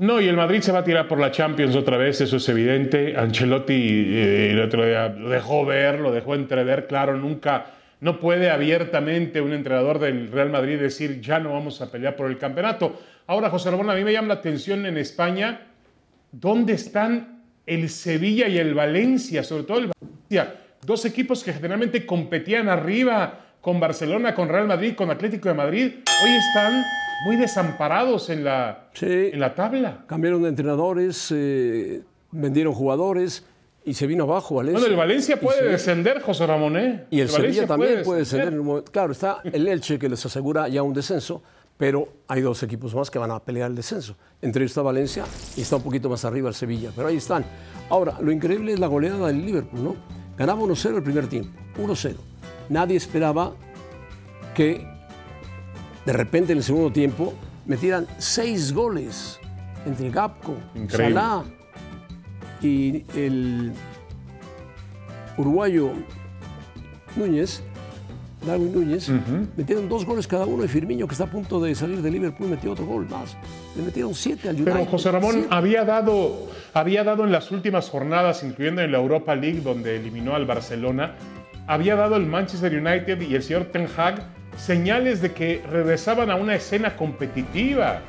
No, 0.00 0.20
y 0.20 0.26
el 0.26 0.36
Madrid 0.36 0.60
se 0.60 0.72
va 0.72 0.80
a 0.80 0.84
tirar 0.84 1.06
por 1.06 1.20
la 1.20 1.30
Champions 1.30 1.76
otra 1.76 1.96
vez, 1.96 2.20
eso 2.20 2.38
es 2.38 2.48
evidente. 2.48 3.16
Ancelotti 3.16 3.74
eh, 3.74 4.50
el 4.50 4.60
otro 4.60 4.84
día 4.84 5.08
lo 5.08 5.28
dejó 5.28 5.64
ver, 5.64 6.00
lo 6.00 6.12
dejó 6.12 6.34
entrever, 6.34 6.88
claro, 6.88 7.16
nunca, 7.16 7.66
no 8.00 8.18
puede 8.18 8.50
abiertamente 8.50 9.40
un 9.40 9.52
entrenador 9.52 10.00
del 10.00 10.32
Real 10.32 10.50
Madrid 10.50 10.80
decir 10.80 11.20
ya 11.20 11.38
no 11.38 11.52
vamos 11.52 11.80
a 11.80 11.90
pelear 11.90 12.16
por 12.16 12.28
el 12.28 12.36
campeonato. 12.36 12.98
Ahora, 13.28 13.48
José 13.48 13.70
Ramón, 13.70 13.88
a 13.88 13.94
mí 13.94 14.02
me 14.02 14.12
llama 14.12 14.28
la 14.28 14.34
atención 14.34 14.86
en 14.86 14.96
España, 14.98 15.68
¿dónde 16.32 16.72
están 16.72 17.44
el 17.64 17.88
Sevilla 17.88 18.48
y 18.48 18.58
el 18.58 18.74
Valencia? 18.74 19.44
Sobre 19.44 19.62
todo 19.62 19.78
el 19.78 19.90
Valencia, 20.00 20.65
dos 20.86 21.04
equipos 21.04 21.42
que 21.44 21.52
generalmente 21.52 22.06
competían 22.06 22.68
arriba 22.68 23.40
con 23.60 23.80
Barcelona, 23.80 24.34
con 24.34 24.48
Real 24.48 24.66
Madrid, 24.68 24.94
con 24.94 25.10
Atlético 25.10 25.48
de 25.48 25.54
Madrid, 25.54 25.92
hoy 26.22 26.30
están 26.30 26.82
muy 27.26 27.36
desamparados 27.36 28.30
en 28.30 28.44
la, 28.44 28.88
Sí. 28.92 29.06
en 29.32 29.40
la 29.40 29.54
tabla. 29.54 30.04
Cambiaron 30.06 30.42
de 30.42 30.48
entrenadores, 30.50 31.32
eh, 31.34 32.02
vendieron 32.30 32.72
jugadores 32.72 33.44
y 33.84 33.94
se 33.94 34.06
vino 34.06 34.24
abajo 34.24 34.54
Valencia. 34.56 34.78
Bueno, 34.78 34.92
el 34.94 34.98
Valencia 34.98 35.40
puede 35.40 35.58
se- 35.60 35.64
descender, 35.66 36.20
José 36.22 36.46
Ramón, 36.46 36.76
¿eh? 36.76 37.04
Y 37.10 37.20
el, 37.20 37.28
Sevilla 37.28 37.66
también 37.66 38.02
puede 38.04 38.20
descender. 38.20 38.52
momento. 38.52 38.92
Claro, 38.92 39.10
está 39.12 39.40
el 39.44 39.66
Elche 39.66 39.98
que 39.98 40.08
les 40.08 40.24
asegura 40.24 40.68
ya 40.68 40.82
un 40.82 40.94
descenso, 40.94 41.42
pero 41.76 42.08
hay 42.28 42.42
dos 42.42 42.62
equipos 42.62 42.94
más 42.94 43.10
que 43.10 43.18
van 43.18 43.32
a 43.32 43.40
pelear 43.40 43.70
el 43.70 43.76
descenso. 43.76 44.16
Entre 44.42 44.62
ellos 44.62 44.70
está 44.70 44.82
Valencia 44.82 45.24
y 45.56 45.62
está 45.62 45.76
un 45.76 45.82
poquito 45.82 46.08
más 46.08 46.24
arriba 46.24 46.48
el 46.48 46.54
Sevilla, 46.54 46.90
pero 46.94 47.08
ahí 47.08 47.16
están. 47.16 47.44
Ahora, 47.90 48.18
lo 48.20 48.30
increíble 48.30 48.72
es 48.74 48.78
la 48.78 48.86
goleada 48.86 49.26
del 49.26 49.44
Liverpool, 49.44 49.82
¿no? 49.82 49.96
Ganaba 50.36 50.60
1-0 50.60 50.96
el 50.96 51.02
primer 51.02 51.26
tiempo, 51.28 51.58
1-0. 51.78 52.14
Nadie 52.68 52.96
esperaba 52.96 53.54
que 54.54 54.86
de 56.04 56.12
repente 56.12 56.52
en 56.52 56.58
el 56.58 56.64
segundo 56.64 56.92
tiempo 56.92 57.34
metieran 57.66 58.06
seis 58.18 58.72
goles 58.72 59.38
entre 59.86 60.10
Gapco, 60.10 60.54
Increíble. 60.74 61.14
Salah 61.14 61.44
y 62.62 63.04
el 63.14 63.72
uruguayo 65.36 65.90
Núñez, 67.16 67.62
Darwin 68.46 68.72
Núñez, 68.72 69.10
metieron 69.56 69.88
dos 69.88 70.04
goles 70.04 70.26
cada 70.26 70.46
uno 70.46 70.64
y 70.64 70.68
Firmino, 70.68 71.06
que 71.06 71.12
está 71.12 71.24
a 71.24 71.30
punto 71.30 71.60
de 71.60 71.74
salir 71.74 72.02
de 72.02 72.10
Liverpool, 72.10 72.48
metió 72.48 72.72
otro 72.72 72.86
gol 72.86 73.08
más. 73.08 73.36
Le 73.76 73.82
metieron 73.82 74.14
siete 74.14 74.48
al 74.48 74.56
United. 74.56 74.72
Pero 74.72 74.86
José 74.86 75.10
Ramón 75.10 75.32
Siete. 75.32 75.48
había 75.50 75.84
dado, 75.84 76.48
había 76.72 77.04
dado 77.04 77.24
en 77.24 77.32
las 77.32 77.50
últimas 77.50 77.90
jornadas, 77.90 78.42
incluyendo 78.42 78.82
en 78.82 78.92
la 78.92 78.98
Europa 78.98 79.34
League, 79.34 79.60
donde 79.60 79.96
eliminó 79.96 80.34
al 80.34 80.46
Barcelona, 80.46 81.14
había 81.66 81.96
dado 81.96 82.16
el 82.16 82.26
Manchester 82.26 82.72
United 82.72 83.20
y 83.20 83.34
el 83.34 83.42
señor 83.42 83.64
Ten 83.66 83.88
Hag 83.96 84.22
señales 84.56 85.20
de 85.20 85.32
que 85.32 85.62
regresaban 85.70 86.30
a 86.30 86.36
una 86.36 86.54
escena 86.54 86.96
competitiva. 86.96 88.00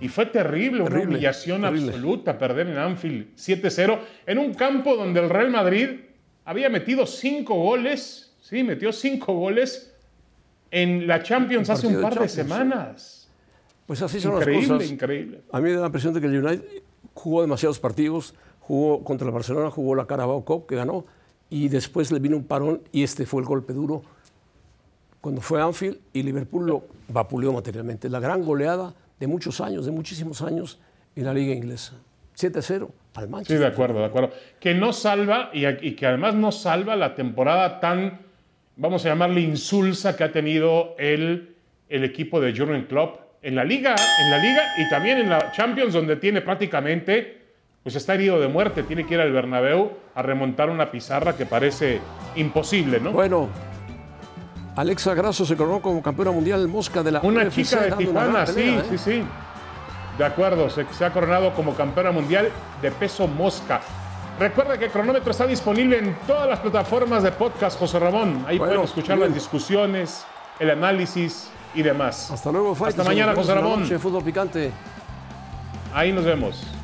Y 0.00 0.08
fue 0.08 0.26
terrible, 0.26 0.82
una 0.82 1.00
humillación 1.00 1.62
terrible. 1.62 1.88
absoluta 1.88 2.38
perder 2.38 2.68
en 2.68 2.76
Anfield 2.76 3.34
7-0 3.34 3.98
en 4.26 4.38
un 4.38 4.52
campo 4.52 4.94
donde 4.94 5.20
el 5.20 5.30
Real 5.30 5.50
Madrid 5.50 6.00
había 6.44 6.68
metido 6.68 7.06
cinco 7.06 7.54
goles, 7.54 8.36
sí, 8.40 8.62
metió 8.62 8.92
cinco 8.92 9.32
goles 9.34 9.94
en 10.70 11.06
la 11.06 11.22
Champions 11.22 11.70
hace 11.70 11.86
un 11.86 11.94
par 11.94 12.10
de 12.12 12.28
Champions, 12.28 12.32
semanas. 12.32 13.15
Pues 13.86 14.02
así 14.02 14.20
son 14.20 14.38
las 14.38 14.46
cosas. 14.48 14.90
increíble. 14.90 15.42
A 15.52 15.58
mí 15.60 15.64
me 15.64 15.72
da 15.74 15.80
la 15.80 15.86
impresión 15.86 16.12
de 16.14 16.20
que 16.20 16.26
el 16.26 16.44
United 16.44 16.64
jugó 17.14 17.42
demasiados 17.42 17.78
partidos, 17.78 18.34
jugó 18.60 19.04
contra 19.04 19.26
el 19.26 19.32
Barcelona, 19.32 19.70
jugó 19.70 19.94
la 19.94 20.06
Carabao 20.06 20.44
Cup 20.44 20.66
que 20.66 20.74
ganó 20.76 21.04
y 21.48 21.68
después 21.68 22.10
le 22.10 22.18
vino 22.18 22.36
un 22.36 22.44
parón 22.44 22.82
y 22.92 23.04
este 23.04 23.26
fue 23.26 23.40
el 23.40 23.46
golpe 23.46 23.72
duro 23.72 24.02
cuando 25.20 25.40
fue 25.40 25.60
Anfield 25.60 25.98
y 26.12 26.22
Liverpool 26.22 26.66
lo 26.66 26.84
vapuleó 27.08 27.52
materialmente. 27.52 28.08
La 28.08 28.20
gran 28.20 28.42
goleada 28.44 28.94
de 29.18 29.26
muchos 29.26 29.60
años, 29.60 29.86
de 29.86 29.92
muchísimos 29.92 30.42
años 30.42 30.78
en 31.14 31.24
la 31.24 31.32
liga 31.34 31.54
inglesa. 31.54 31.94
7-0 32.36 32.88
al 33.14 33.24
Sí, 33.24 33.30
Manchester. 33.30 33.58
de 33.60 33.66
acuerdo, 33.66 33.98
de 34.00 34.04
acuerdo. 34.04 34.30
Que 34.60 34.74
no 34.74 34.92
salva 34.92 35.50
y, 35.54 35.64
y 35.66 35.96
que 35.96 36.06
además 36.06 36.34
no 36.34 36.52
salva 36.52 36.96
la 36.96 37.14
temporada 37.14 37.80
tan, 37.80 38.20
vamos 38.76 39.04
a 39.06 39.08
llamarle 39.08 39.40
insulsa 39.40 40.16
que 40.16 40.24
ha 40.24 40.32
tenido 40.32 40.94
el, 40.98 41.56
el 41.88 42.04
equipo 42.04 42.40
de 42.40 42.54
Jurgen 42.56 42.84
Klopp 42.86 43.20
en 43.46 43.54
la 43.54 43.62
liga, 43.62 43.94
en 44.18 44.30
la 44.32 44.38
liga 44.38 44.62
y 44.76 44.88
también 44.90 45.18
en 45.18 45.30
la 45.30 45.52
Champions 45.52 45.92
donde 45.94 46.16
tiene 46.16 46.40
prácticamente, 46.42 47.42
pues 47.80 47.94
está 47.94 48.14
herido 48.14 48.40
de 48.40 48.48
muerte, 48.48 48.82
tiene 48.82 49.06
que 49.06 49.14
ir 49.14 49.20
al 49.20 49.30
Bernabéu 49.30 49.92
a 50.16 50.22
remontar 50.22 50.68
una 50.68 50.90
pizarra 50.90 51.36
que 51.36 51.46
parece 51.46 52.00
imposible, 52.34 52.98
¿no? 52.98 53.12
Bueno, 53.12 53.48
Alexa 54.74 55.14
Grasso 55.14 55.44
se 55.46 55.56
coronó 55.56 55.80
como 55.80 56.02
campeona 56.02 56.32
mundial 56.32 56.66
mosca 56.66 57.04
de 57.04 57.12
la 57.12 57.20
Una 57.22 57.44
UFC, 57.44 57.54
chica 57.54 57.82
de 57.82 57.92
Tijuana, 57.92 58.44
pelea, 58.46 58.46
sí, 58.46 58.68
¿eh? 58.68 58.82
sí, 58.90 58.98
sí. 58.98 59.22
De 60.18 60.24
acuerdo, 60.24 60.68
se, 60.68 60.84
se 60.92 61.04
ha 61.04 61.12
coronado 61.12 61.52
como 61.54 61.72
campeona 61.76 62.10
mundial 62.10 62.48
de 62.82 62.90
peso 62.90 63.28
mosca. 63.28 63.80
Recuerda 64.40 64.76
que 64.76 64.86
el 64.86 64.90
cronómetro 64.90 65.30
está 65.30 65.46
disponible 65.46 65.98
en 65.98 66.16
todas 66.26 66.48
las 66.48 66.58
plataformas 66.58 67.22
de 67.22 67.30
podcast, 67.30 67.78
José 67.78 68.00
Ramón. 68.00 68.44
Ahí 68.48 68.58
Bueno, 68.58 68.72
pueden 68.72 68.84
escuchar 68.86 69.16
bien. 69.18 69.28
las 69.28 69.34
discusiones, 69.34 70.26
el 70.58 70.70
análisis 70.70 71.48
y 71.74 71.82
demás. 71.82 72.30
Hasta 72.30 72.50
luego, 72.52 72.74
Fight. 72.74 72.90
Hasta 72.90 73.04
mañana, 73.04 73.34
José 73.34 73.54
Ramón. 73.54 73.80
noche 73.82 73.98
Fútbol 73.98 74.24
Picante. 74.24 74.72
Ahí 75.94 76.12
nos 76.12 76.24
vemos. 76.24 76.75